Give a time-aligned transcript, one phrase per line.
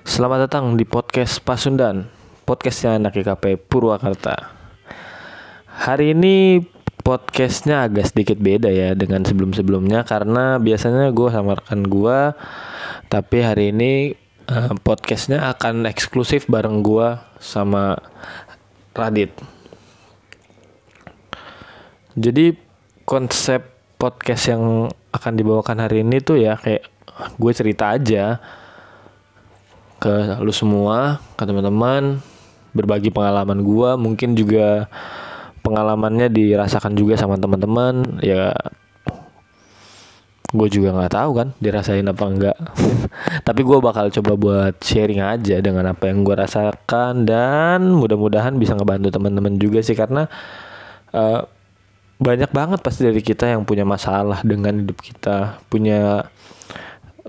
[0.00, 2.08] Selamat datang di podcast Pasundan
[2.48, 4.48] Podcastnya anak IKP Purwakarta.
[5.68, 6.64] Hari ini
[7.04, 12.20] podcastnya agak sedikit beda ya dengan sebelum-sebelumnya Karena biasanya gue sama rekan gue
[13.12, 14.16] Tapi hari ini
[14.48, 18.00] uh, podcastnya akan eksklusif bareng gue sama
[18.96, 19.36] Radit.
[22.16, 22.56] Jadi
[23.04, 23.68] konsep
[24.00, 26.88] podcast yang akan dibawakan hari ini tuh ya kayak
[27.36, 28.40] gue cerita aja
[30.00, 32.18] ke lu semua, ke teman-teman,
[32.72, 34.88] berbagi pengalaman gua, mungkin juga
[35.60, 38.56] pengalamannya dirasakan juga sama teman-teman, ya
[40.50, 42.56] gue juga nggak tahu kan dirasain apa enggak
[43.46, 48.74] tapi gue bakal coba buat sharing aja dengan apa yang gue rasakan dan mudah-mudahan bisa
[48.74, 50.26] ngebantu teman-teman juga sih karena
[51.14, 51.46] uh,
[52.20, 56.26] banyak banget pasti dari kita yang punya masalah dengan hidup kita punya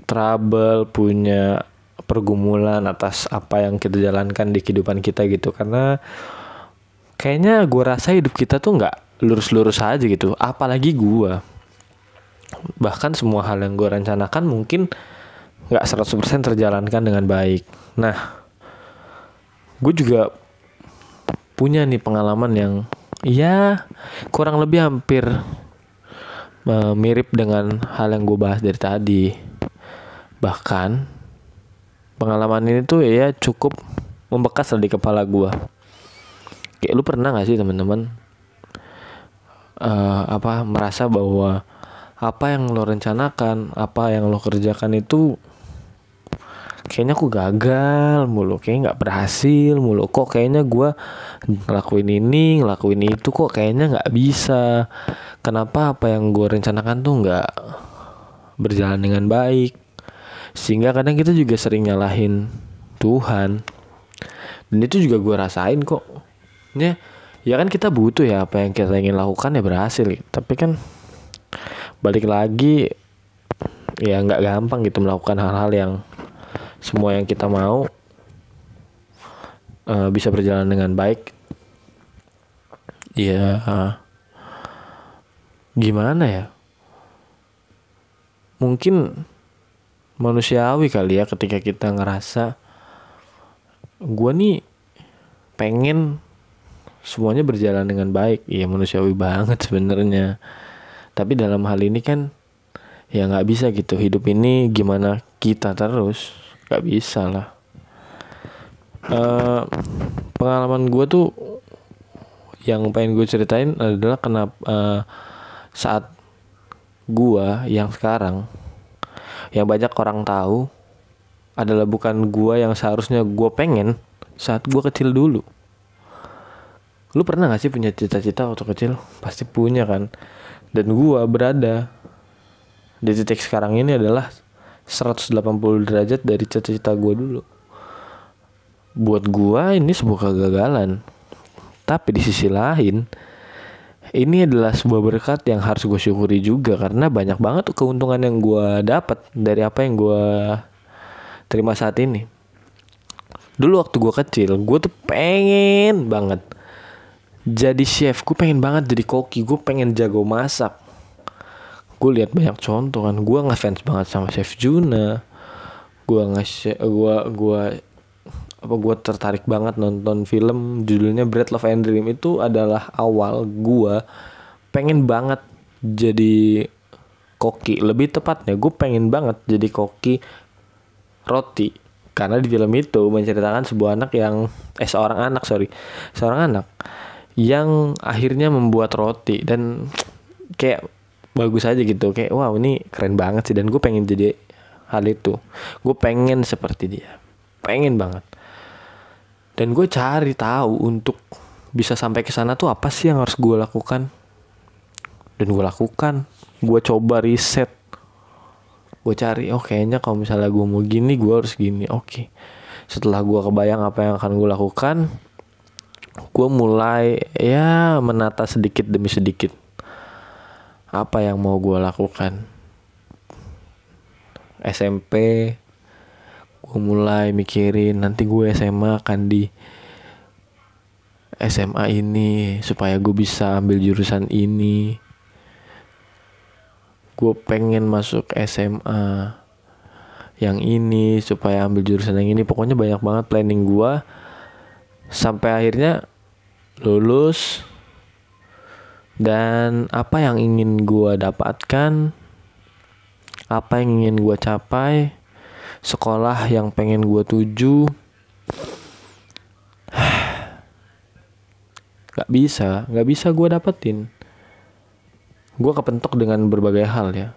[0.04, 1.62] trouble punya
[2.12, 5.56] pergumulan atas apa yang kita jalankan di kehidupan kita gitu.
[5.56, 5.96] Karena
[7.16, 10.36] kayaknya gue rasa hidup kita tuh nggak lurus-lurus aja gitu.
[10.36, 11.40] Apalagi gue
[12.76, 14.92] bahkan semua hal yang gue rencanakan mungkin
[15.72, 17.64] nggak 100% terjalankan dengan baik.
[17.96, 18.36] Nah
[19.80, 20.28] gue juga
[21.56, 22.72] punya nih pengalaman yang
[23.24, 23.88] ya
[24.28, 25.24] kurang lebih hampir
[26.66, 29.24] uh, mirip dengan hal yang gue bahas dari tadi.
[30.42, 31.21] Bahkan
[32.22, 33.74] pengalaman ini tuh ya cukup
[34.30, 35.50] membekas di kepala gue
[36.82, 38.10] kayak lu pernah gak sih teman-teman?
[39.82, 41.62] Uh, apa merasa bahwa
[42.18, 45.34] apa yang lo rencanakan apa yang lo kerjakan itu
[46.86, 50.06] kayaknya aku gagal mulu kayak nggak berhasil mulu.
[50.06, 50.94] Kok kayaknya gue
[51.66, 54.86] ngelakuin ini ngelakuin itu kok kayaknya nggak bisa?
[55.42, 57.50] Kenapa apa yang gue rencanakan tuh nggak
[58.62, 59.81] berjalan dengan baik
[60.52, 62.48] sehingga kadang kita juga sering nyalahin
[63.00, 63.64] Tuhan.
[64.72, 66.04] Dan itu juga gue rasain kok.
[66.76, 66.96] Ya
[67.42, 70.06] ya kan kita butuh ya apa yang kita ingin lakukan ya berhasil.
[70.32, 70.80] Tapi kan
[72.00, 72.88] balik lagi
[74.00, 75.92] ya nggak gampang gitu melakukan hal-hal yang
[76.82, 77.86] semua yang kita mau
[79.86, 81.32] uh, bisa berjalan dengan baik.
[83.12, 83.92] Ya uh,
[85.76, 86.44] gimana ya?
[88.62, 89.26] Mungkin
[90.22, 92.54] manusiawi kali ya ketika kita ngerasa
[93.98, 94.56] gue nih
[95.58, 96.22] pengen
[97.02, 98.46] semuanya berjalan dengan baik.
[98.46, 100.38] Iya manusiawi banget sebenarnya.
[101.12, 102.30] Tapi dalam hal ini kan
[103.10, 103.98] ya nggak bisa gitu.
[103.98, 106.30] Hidup ini gimana kita terus
[106.70, 107.46] nggak bisa lah.
[109.02, 109.66] Uh,
[110.38, 111.26] pengalaman gue tuh
[112.62, 115.00] yang pengen gue ceritain adalah kenapa uh,
[115.74, 116.06] saat
[117.10, 118.46] gue yang sekarang
[119.52, 120.66] yang banyak orang tahu
[121.52, 124.00] adalah bukan gua yang seharusnya gua pengen
[124.40, 125.44] saat gua kecil dulu.
[127.12, 128.92] Lu pernah gak sih punya cita-cita waktu kecil?
[129.20, 130.08] Pasti punya kan.
[130.72, 131.92] Dan gua berada
[133.04, 134.32] di titik sekarang ini adalah
[134.88, 135.36] 180
[135.84, 137.42] derajat dari cita-cita gua dulu.
[138.96, 141.04] Buat gua ini sebuah kegagalan.
[141.84, 143.04] Tapi di sisi lain,
[144.12, 148.84] ini adalah sebuah berkat yang harus gue syukuri juga karena banyak banget keuntungan yang gue
[148.84, 150.22] dapat dari apa yang gue
[151.48, 152.28] terima saat ini.
[153.56, 156.40] Dulu waktu gue kecil, gue tuh pengen banget
[157.42, 158.22] jadi chef.
[158.22, 159.42] Gue pengen banget jadi koki.
[159.42, 160.78] Gue pengen jago masak.
[161.98, 163.16] Gue lihat banyak contoh kan.
[163.22, 165.22] Gue ngefans banget sama Chef Juna.
[166.06, 167.60] Gue nge gue gue
[168.62, 174.06] apa gue tertarik banget nonton film judulnya Bread Love and Dream itu adalah awal gue
[174.70, 175.42] pengen banget
[175.82, 176.66] jadi
[177.42, 177.82] koki.
[177.82, 180.22] Lebih tepatnya gue pengen banget jadi koki
[181.26, 181.74] roti.
[182.12, 184.46] Karena di film itu menceritakan sebuah anak yang
[184.78, 185.66] eh seorang anak sorry.
[186.14, 186.66] Seorang anak
[187.34, 189.42] yang akhirnya membuat roti.
[189.42, 189.90] Dan
[190.54, 190.86] kayak
[191.34, 192.14] bagus aja gitu.
[192.14, 193.56] Kayak wow ini keren banget sih.
[193.58, 194.38] Dan gue pengen jadi
[194.94, 195.34] hal itu.
[195.82, 197.18] Gue pengen seperti dia.
[197.64, 198.22] Pengen banget
[199.58, 201.20] dan gue cari tahu untuk
[201.72, 204.08] bisa sampai ke sana tuh apa sih yang harus gue lakukan.
[205.40, 206.28] Dan gue lakukan.
[206.60, 207.68] Gue coba riset.
[209.02, 211.88] Gue cari oh kayaknya kalau misalnya gue mau gini gue harus gini.
[211.88, 212.06] Oke.
[212.06, 212.26] Okay.
[212.92, 214.96] setelah gue kebayang apa yang akan gue lakukan
[216.12, 219.48] gue mulai ya menata sedikit demi sedikit
[220.92, 222.44] apa yang mau gue lakukan.
[224.60, 225.14] SMP
[226.72, 229.44] gue mulai mikirin nanti gue SMA akan di
[231.36, 234.96] SMA ini supaya gue bisa ambil jurusan ini.
[237.12, 239.36] Gue pengen masuk SMA
[240.40, 242.42] yang ini supaya ambil jurusan yang ini.
[242.48, 244.00] Pokoknya banyak banget planning gue
[245.12, 246.08] sampai akhirnya
[246.80, 247.68] lulus.
[249.20, 252.16] Dan apa yang ingin gue dapatkan
[253.52, 255.12] apa yang ingin gue capai
[255.80, 257.88] sekolah yang pengen gue tuju
[262.12, 264.12] nggak bisa nggak bisa gue dapetin.
[265.56, 267.32] Gue kepentok dengan berbagai hal ya.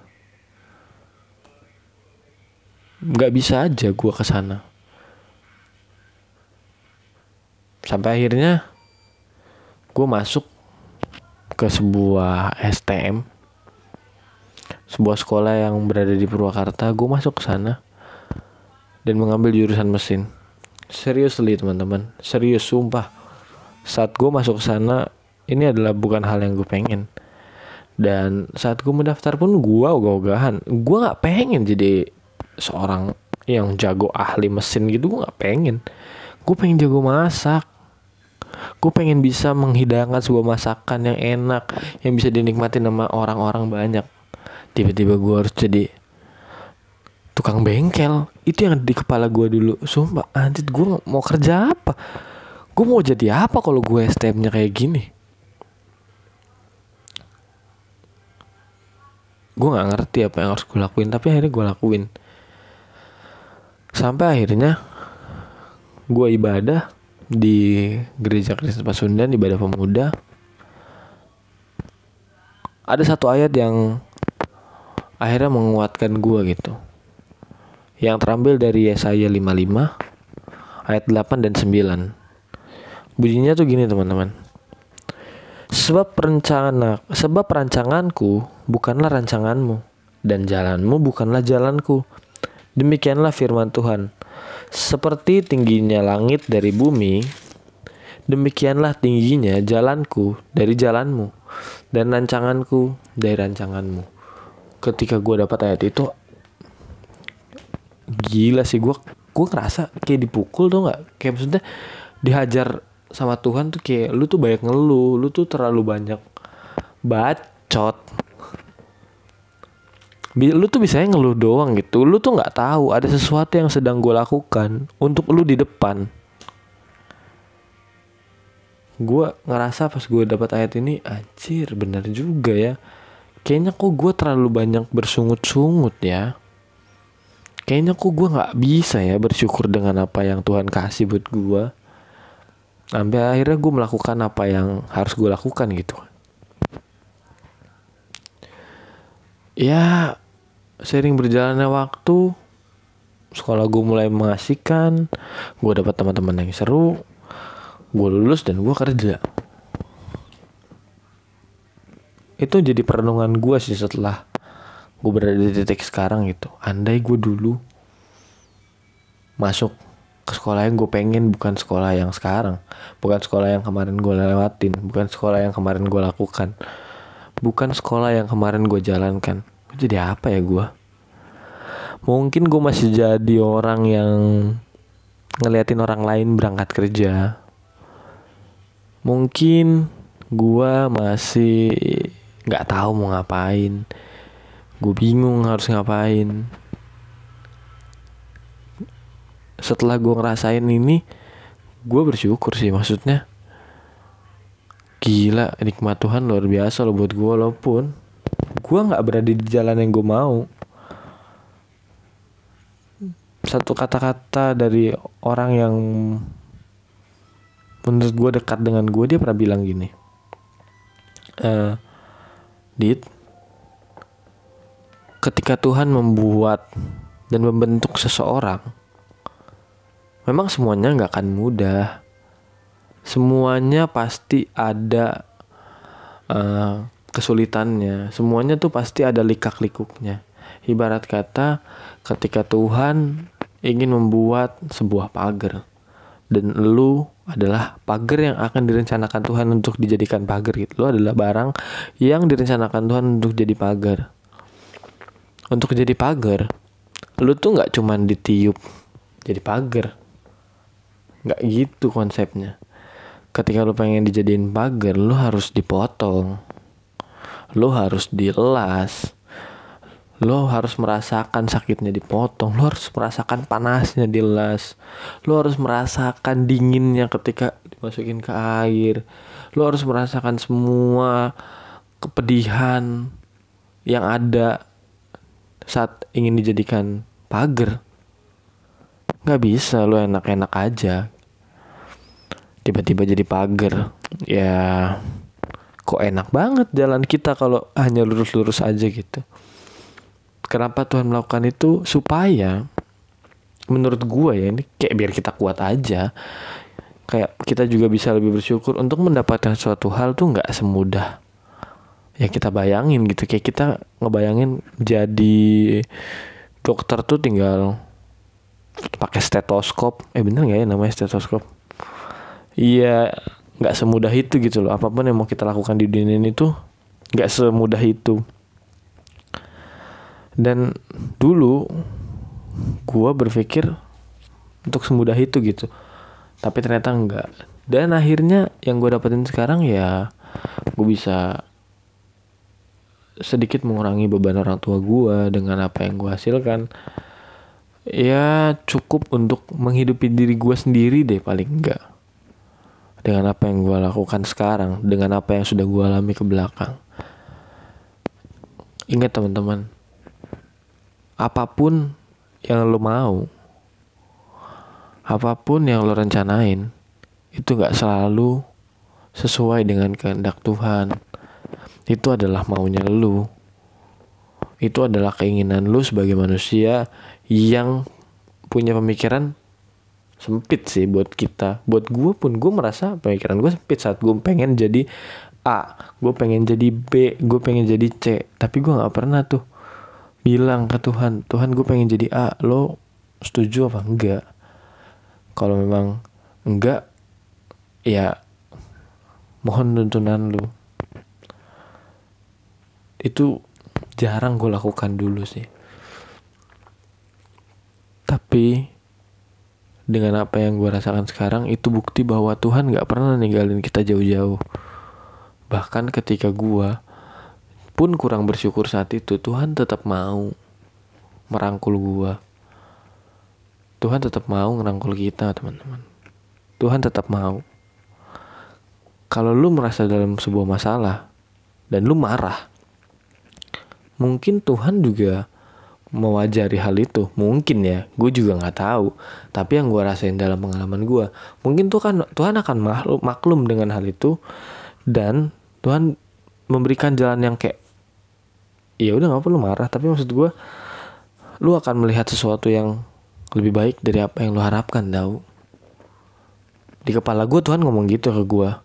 [3.00, 4.76] Nggak bisa aja gue ke sana
[7.86, 8.66] sampai akhirnya
[9.94, 10.44] gue masuk
[11.54, 13.22] ke sebuah STM
[14.90, 16.90] sebuah sekolah yang berada di Purwakarta.
[16.94, 17.85] Gue masuk ke sana
[19.06, 20.28] dan mengambil jurusan mesin.
[20.90, 22.12] Serius li teman-teman.
[22.20, 23.14] Serius sumpah.
[23.86, 25.08] Saat gue masuk ke sana
[25.46, 27.06] ini adalah bukan hal yang gue pengen.
[27.96, 30.66] Dan saat gue mendaftar pun gue ogah-ogahan.
[30.66, 32.10] Gue nggak pengen jadi
[32.58, 33.14] seorang
[33.46, 35.86] yang jago ahli mesin gitu gue nggak pengen.
[36.44, 37.64] Gue pengen jago masak.
[38.82, 41.70] Gue pengen bisa menghidangkan sebuah masakan yang enak
[42.02, 44.06] yang bisa dinikmati sama orang-orang banyak.
[44.74, 45.88] Tiba-tiba gue harus jadi
[47.36, 48.32] tukang bengkel.
[48.48, 49.74] Itu yang di kepala gue dulu.
[49.84, 51.94] Sumpah anjir gue mau kerja apa?
[52.72, 55.04] Gue mau jadi apa kalau gue STM-nya kayak gini?
[59.56, 62.04] Gue nggak ngerti apa yang harus gue lakuin tapi akhirnya gue lakuin.
[63.92, 64.80] Sampai akhirnya
[66.08, 66.92] gue ibadah
[67.28, 70.12] di gereja Kristen Pasundan ibadah pemuda.
[72.86, 74.04] Ada satu ayat yang
[75.18, 76.76] akhirnya menguatkan gue gitu
[78.02, 84.36] yang terambil dari Yesaya 55 ayat 8 dan 9 bunyinya tuh gini teman-teman
[85.72, 89.80] sebab rencana sebab rancanganku bukanlah rancanganmu
[90.26, 92.04] dan jalanmu bukanlah jalanku
[92.76, 94.12] Demikianlah firman Tuhan.
[94.68, 97.24] Seperti tingginya langit dari bumi,
[98.28, 101.32] demikianlah tingginya jalanku dari jalanmu
[101.96, 104.04] dan rancanganku dari rancanganmu.
[104.84, 106.12] Ketika gue dapat ayat itu,
[108.06, 108.94] gila sih gue
[109.36, 111.00] gue ngerasa kayak dipukul tuh nggak?
[111.20, 111.62] Kayak maksudnya
[112.22, 112.68] dihajar
[113.12, 116.22] sama Tuhan tuh kayak lu tuh banyak ngeluh lu tuh terlalu banyak
[117.04, 117.98] bacot.
[120.36, 122.04] Lu tuh bisa ngeluh doang gitu.
[122.04, 126.08] Lu tuh nggak tahu ada sesuatu yang sedang gue lakukan untuk lu di depan.
[128.96, 132.74] Gue ngerasa pas gue dapat ayat ini anjir bener juga ya.
[133.44, 136.36] Kayaknya kok gue terlalu banyak bersungut-sungut ya
[137.66, 141.64] kayaknya kok gue nggak bisa ya bersyukur dengan apa yang Tuhan kasih buat gue
[142.86, 145.98] sampai akhirnya gue melakukan apa yang harus gue lakukan gitu.
[149.58, 150.16] Ya
[150.78, 152.38] sering berjalannya waktu
[153.34, 155.10] sekolah gue mulai mengasihkan
[155.60, 157.02] gue dapat teman-teman yang seru
[157.96, 159.18] gue lulus dan gue kerja.
[162.36, 164.35] Itu jadi perenungan gue sih setelah
[165.06, 166.50] gue berada di titik sekarang gitu.
[166.66, 167.62] Andai gue dulu
[169.38, 169.78] masuk
[170.26, 172.58] ke sekolah yang gue pengen bukan sekolah yang sekarang.
[172.98, 174.74] Bukan sekolah yang kemarin gue lewatin.
[174.82, 176.58] Bukan sekolah yang kemarin gue lakukan.
[177.38, 179.46] Bukan sekolah yang kemarin gue jalankan.
[179.78, 180.66] Jadi apa ya gue
[182.06, 184.14] mungkin gue masih jadi orang yang
[185.42, 187.42] ngeliatin orang lain berangkat kerja.
[189.02, 189.90] Mungkin
[190.30, 191.74] gue masih
[192.46, 193.86] nggak tahu mau ngapain
[194.80, 196.48] gue bingung harus ngapain.
[199.56, 201.02] Setelah gue ngerasain ini
[201.86, 203.24] gue bersyukur sih maksudnya.
[205.00, 207.94] Gila nikmat Tuhan luar biasa loh buat gue walaupun
[208.66, 210.38] gue nggak berada di jalan yang gue mau.
[213.46, 214.90] Satu kata-kata dari
[215.22, 215.76] orang yang
[217.86, 219.88] menurut gue dekat dengan gue dia pernah bilang gini.
[221.36, 221.78] Uh,
[222.76, 223.06] dit
[225.26, 226.70] ketika Tuhan membuat
[227.34, 228.62] dan membentuk seseorang
[230.30, 232.06] memang semuanya nggak akan mudah
[233.06, 235.24] semuanya pasti ada
[236.30, 238.12] uh, kesulitannya.
[238.12, 240.26] Semuanya tuh pasti ada likak-likuknya.
[240.66, 241.62] Ibarat kata
[242.02, 243.30] ketika Tuhan
[243.62, 245.64] ingin membuat sebuah pagar
[246.28, 250.74] dan lu adalah pagar yang akan direncanakan Tuhan untuk dijadikan pagar gitu.
[250.82, 251.50] Lu adalah barang
[252.02, 254.15] yang direncanakan Tuhan untuk jadi pagar.
[255.46, 256.50] Untuk jadi pagar,
[257.22, 258.58] lu tuh nggak cuman ditiup
[259.22, 259.94] jadi pagar.
[261.22, 262.58] Nggak gitu konsepnya.
[263.30, 266.42] Ketika lu pengen dijadiin pagar, lu harus dipotong.
[267.54, 269.14] Lo harus dilas.
[270.18, 272.58] Lo harus merasakan sakitnya dipotong.
[272.58, 274.74] Lo harus merasakan panasnya dilas.
[275.30, 279.06] Lo harus merasakan dinginnya ketika dimasukin ke air.
[279.54, 281.38] Lo harus merasakan semua
[282.02, 283.14] kepedihan
[283.86, 284.65] yang ada
[285.66, 287.82] saat ingin dijadikan pagar
[289.26, 291.10] nggak bisa lo enak-enak aja.
[292.66, 293.94] Tiba-tiba jadi pagar
[294.26, 294.98] ya
[295.86, 299.22] kok enak banget jalan kita kalau hanya lurus-lurus aja gitu.
[300.46, 301.82] Kenapa Tuhan melakukan itu?
[301.86, 302.66] Supaya
[303.66, 306.14] menurut gue ya ini kayak biar kita kuat aja.
[307.06, 311.25] Kayak kita juga bisa lebih bersyukur untuk mendapatkan suatu hal tuh nggak semudah
[312.16, 313.28] ya kita bayangin gitu.
[313.28, 313.66] Kayak kita
[314.00, 315.82] ngebayangin jadi
[316.66, 317.80] dokter tuh tinggal
[319.00, 320.04] pakai stetoskop.
[320.16, 321.44] Eh bener nggak ya namanya stetoskop?
[322.56, 323.16] Iya
[323.60, 324.76] nggak semudah itu gitu loh.
[324.76, 326.56] Apa pun yang mau kita lakukan di dunia ini tuh
[327.16, 328.24] nggak semudah itu.
[330.36, 330.76] Dan
[331.16, 331.64] dulu
[332.84, 333.72] gue berpikir
[334.68, 335.72] untuk semudah itu gitu.
[336.44, 337.32] Tapi ternyata enggak
[337.66, 340.14] dan akhirnya yang gue dapetin sekarang ya
[340.78, 341.45] gue bisa
[343.22, 346.68] sedikit mengurangi beban orang tua gue dengan apa yang gue hasilkan.
[347.86, 351.84] Ya cukup untuk menghidupi diri gue sendiri deh paling enggak.
[353.06, 356.82] Dengan apa yang gue lakukan sekarang dengan apa yang sudah gue alami ke belakang.
[358.90, 359.76] Ingat teman-teman
[361.16, 361.96] apa pun
[362.44, 363.32] yang lo mau,
[365.08, 366.70] apa pun yang lo rencanain,
[367.32, 368.44] itu gak selalu
[369.16, 370.92] sesuai dengan kehendak Tuhan.
[371.86, 373.30] Itu adalah maunya lo.
[374.58, 376.90] Itu adalah keinginan lo sebagai manusia
[377.30, 377.86] yang
[378.50, 379.38] punya pemikiran
[380.18, 381.66] sempit sih buat kita.
[381.70, 384.88] Buat gue pun gue merasa pemikiran gue sempit saat gue pengen jadi
[385.46, 388.26] A, gue pengen jadi B, gue pengen jadi C.
[388.42, 389.46] Tapi gue gak pernah tuh
[390.26, 392.82] bilang ke Tuhan Tuhan gue pengen jadi A lo
[393.22, 394.24] setuju apa enggak
[395.38, 396.02] kalau memang
[396.50, 396.90] enggak
[397.86, 398.18] ya
[399.46, 400.50] mohon tuntunan lu
[403.06, 403.38] itu
[403.94, 405.46] jarang gue lakukan dulu sih.
[408.10, 408.66] Tapi
[409.86, 414.42] dengan apa yang gue rasakan sekarang itu bukti bahwa Tuhan gak pernah ninggalin kita jauh-jauh.
[415.54, 416.82] Bahkan ketika gue
[417.78, 420.34] pun kurang bersyukur saat itu Tuhan tetap mau
[421.28, 422.24] merangkul gua.
[423.84, 425.84] Tuhan tetap mau ngerangkul kita teman-teman.
[426.58, 427.44] Tuhan tetap mau.
[429.12, 431.12] Kalau lu merasa dalam sebuah masalah
[431.70, 432.55] dan lu marah
[433.96, 435.28] mungkin Tuhan juga
[435.96, 437.08] mewajari hal itu.
[437.16, 438.88] Mungkin ya gue juga nggak tahu.
[439.32, 441.06] Tapi yang gue rasain dalam pengalaman gue
[441.42, 444.20] mungkin tuh kan Tuhan akan maklum, maklum dengan hal itu.
[444.86, 445.32] Dan
[445.64, 445.98] Tuhan
[446.46, 447.58] memberikan jalan yang kayak
[448.78, 449.68] ya udah nggak perlu marah.
[449.72, 450.30] Tapi maksud gue
[451.40, 452.84] lu akan melihat sesuatu yang
[453.36, 455.24] lebih baik dari apa yang lu harapkan tau.
[456.86, 458.65] Di kepala gue Tuhan ngomong gitu ke gue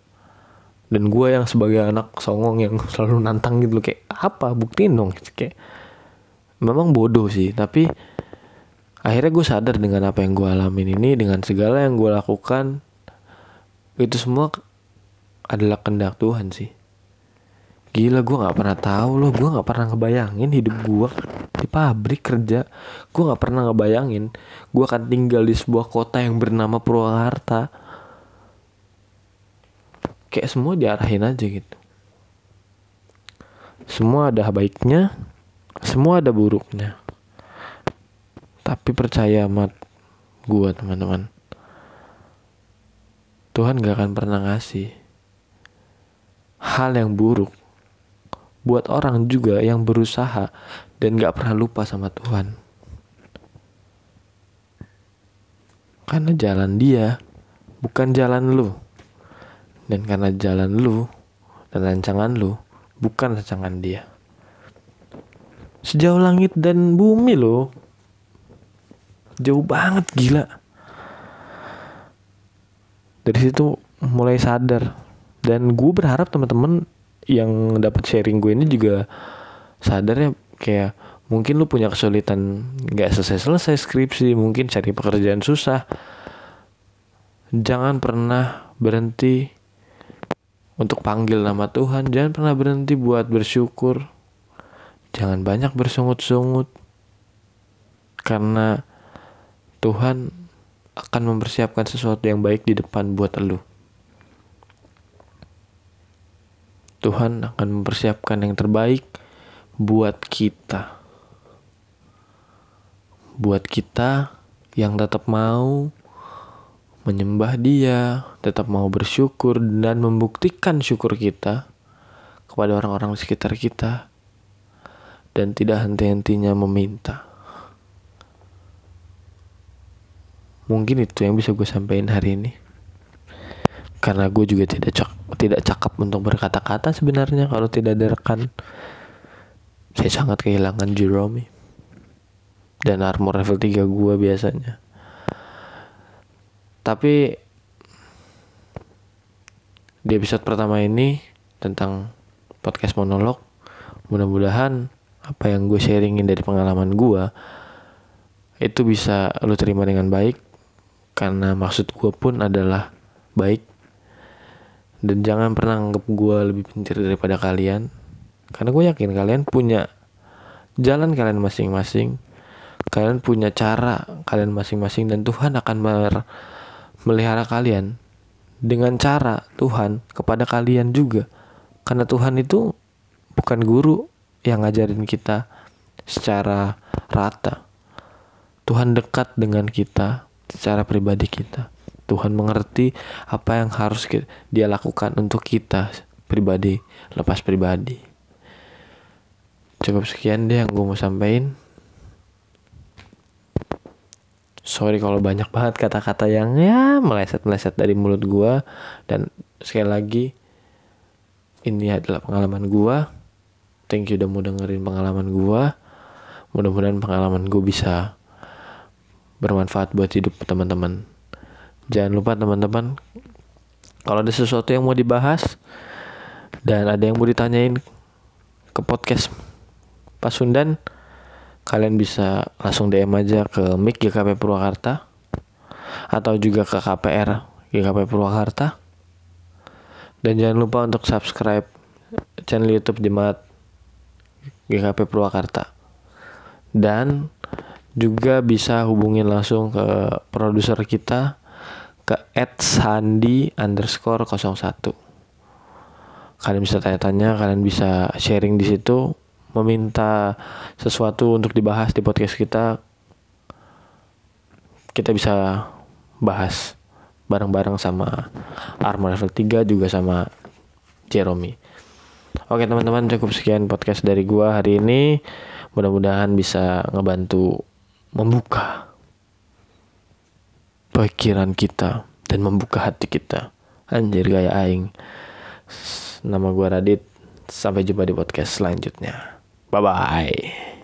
[0.90, 4.52] dan gue yang sebagai anak songong yang selalu nantang gitu loh kayak apa?
[4.52, 5.14] Buktiin dong.
[5.38, 5.54] Kayak
[6.60, 7.88] memang bodoh sih tapi
[9.00, 12.84] akhirnya gue sadar dengan apa yang gue alamin ini dengan segala yang gue lakukan
[13.96, 14.52] itu semua
[15.48, 16.70] adalah kendak Tuhan sih.
[17.90, 21.08] Gila gue gak pernah tahu loh Gue gak pernah ngebayangin hidup gue
[21.58, 22.62] Di pabrik kerja.
[23.10, 24.30] Gue gak pernah ngebayangin
[24.70, 27.89] Gue akan tinggal di sebuah kota yang bernama Purwakarta
[30.30, 31.76] Kayak semua diarahin aja gitu
[33.90, 35.12] Semua ada baiknya
[35.82, 36.96] Semua ada buruknya
[38.62, 39.68] Tapi percaya sama
[40.46, 41.28] gue teman-teman
[43.50, 44.94] Tuhan gak akan pernah ngasih
[46.60, 47.50] hal yang buruk
[48.60, 50.52] buat orang juga yang berusaha
[51.00, 52.54] dan gak pernah lupa sama Tuhan.
[56.04, 57.16] Karena jalan dia
[57.80, 58.76] bukan jalan lu.
[59.90, 61.10] Dan karena jalan lu
[61.74, 62.54] dan rancangan lu
[63.02, 64.06] bukan rancangan dia.
[65.82, 67.74] Sejauh langit dan bumi lo.
[69.42, 70.46] Jauh banget gila.
[73.26, 74.94] Dari situ mulai sadar.
[75.42, 76.86] Dan gue berharap teman-teman
[77.26, 79.08] yang dapat sharing gue ini juga
[79.80, 80.92] sadarnya kayak
[81.30, 85.86] mungkin lu punya kesulitan nggak selesai selesai skripsi mungkin cari pekerjaan susah
[87.54, 89.59] jangan pernah berhenti
[90.80, 94.08] untuk panggil nama Tuhan jangan pernah berhenti buat bersyukur.
[95.12, 96.72] Jangan banyak bersungut-sungut.
[98.16, 98.80] Karena
[99.84, 100.32] Tuhan
[100.96, 103.60] akan mempersiapkan sesuatu yang baik di depan buat lu
[107.00, 109.08] Tuhan akan mempersiapkan yang terbaik
[109.80, 111.00] buat kita.
[113.40, 114.36] buat kita
[114.76, 115.88] yang tetap mau
[117.08, 121.70] menyembah Dia, tetap mau bersyukur dan membuktikan syukur kita
[122.44, 124.10] kepada orang-orang di sekitar kita
[125.32, 127.30] dan tidak henti-hentinya meminta.
[130.70, 132.52] Mungkin itu yang bisa gue sampaikan hari ini.
[134.00, 138.40] Karena gue juga tidak cak tidak cakap untuk berkata-kata sebenarnya kalau tidak ada rekan.
[139.98, 141.50] Saya sangat kehilangan Jerome
[142.86, 144.89] dan armor level 3 gue biasanya.
[146.90, 147.30] Tapi
[150.02, 151.22] di episode pertama ini
[151.62, 152.10] tentang
[152.58, 153.38] podcast monolog,
[154.10, 154.90] mudah-mudahan
[155.22, 157.30] apa yang gue sharingin dari pengalaman gue
[158.58, 160.34] itu bisa lo terima dengan baik
[161.14, 162.90] karena maksud gue pun adalah
[163.38, 163.62] baik.
[164.98, 167.86] Dan jangan pernah anggap gue lebih pintar daripada kalian
[168.50, 169.86] karena gue yakin kalian punya
[170.74, 172.18] jalan kalian masing-masing
[172.90, 175.76] kalian punya cara kalian masing-masing dan Tuhan akan
[177.04, 177.96] melihara kalian
[178.60, 181.26] dengan cara Tuhan kepada kalian juga.
[181.84, 182.76] Karena Tuhan itu
[183.34, 184.06] bukan guru
[184.44, 185.48] yang ngajarin kita
[186.04, 186.76] secara
[187.08, 187.64] rata.
[188.68, 191.72] Tuhan dekat dengan kita secara pribadi kita.
[192.06, 192.90] Tuhan mengerti
[193.30, 194.06] apa yang harus
[194.50, 195.94] dia lakukan untuk kita
[196.26, 196.78] pribadi,
[197.14, 197.98] lepas pribadi.
[199.80, 201.56] Cukup sekian deh yang gue mau sampaikan
[204.60, 208.52] sorry kalau banyak banget kata-kata yang ya meleset-meleset dari mulut gue
[209.08, 210.24] dan sekali lagi
[211.64, 212.96] ini adalah pengalaman gue
[213.88, 215.62] thank you udah mau dengerin pengalaman gue
[216.50, 218.18] mudah-mudahan pengalaman gue bisa
[219.40, 221.08] bermanfaat buat hidup teman-teman.
[221.90, 223.00] Jangan lupa teman-teman
[224.04, 225.58] kalau ada sesuatu yang mau dibahas
[226.62, 227.80] dan ada yang mau ditanyain
[228.70, 229.32] ke podcast
[230.22, 230.78] Pak Sundan
[231.64, 235.06] kalian bisa langsung DM aja ke MIK GKP Purwakarta
[236.10, 238.78] atau juga ke KPR GKP Purwakarta.
[240.20, 241.64] Dan jangan lupa untuk subscribe
[242.44, 243.40] channel YouTube Jemaat
[244.68, 245.72] GKP Purwakarta.
[246.70, 247.32] Dan
[247.96, 249.86] juga bisa hubungin langsung ke
[250.30, 251.40] produser kita
[252.06, 252.16] ke
[252.58, 255.10] @sandi underscore 01
[256.40, 259.12] kalian bisa tanya-tanya kalian bisa sharing di situ
[259.56, 260.38] meminta
[260.78, 262.78] sesuatu untuk dibahas di podcast kita
[264.90, 265.32] kita bisa
[266.18, 266.74] bahas
[267.30, 268.28] bareng-bareng sama
[268.82, 270.26] Armor Level 3 juga sama
[271.06, 271.54] Jeremy.
[272.50, 275.22] Oke teman-teman cukup sekian podcast dari gua hari ini.
[275.78, 277.62] Mudah-mudahan bisa ngebantu
[278.10, 278.90] membuka
[280.90, 283.54] pikiran kita dan membuka hati kita.
[283.86, 284.90] Anjir gaya aing.
[286.26, 287.06] Nama gua Radit.
[287.50, 289.39] Sampai jumpa di podcast selanjutnya.
[289.70, 290.79] 拜拜。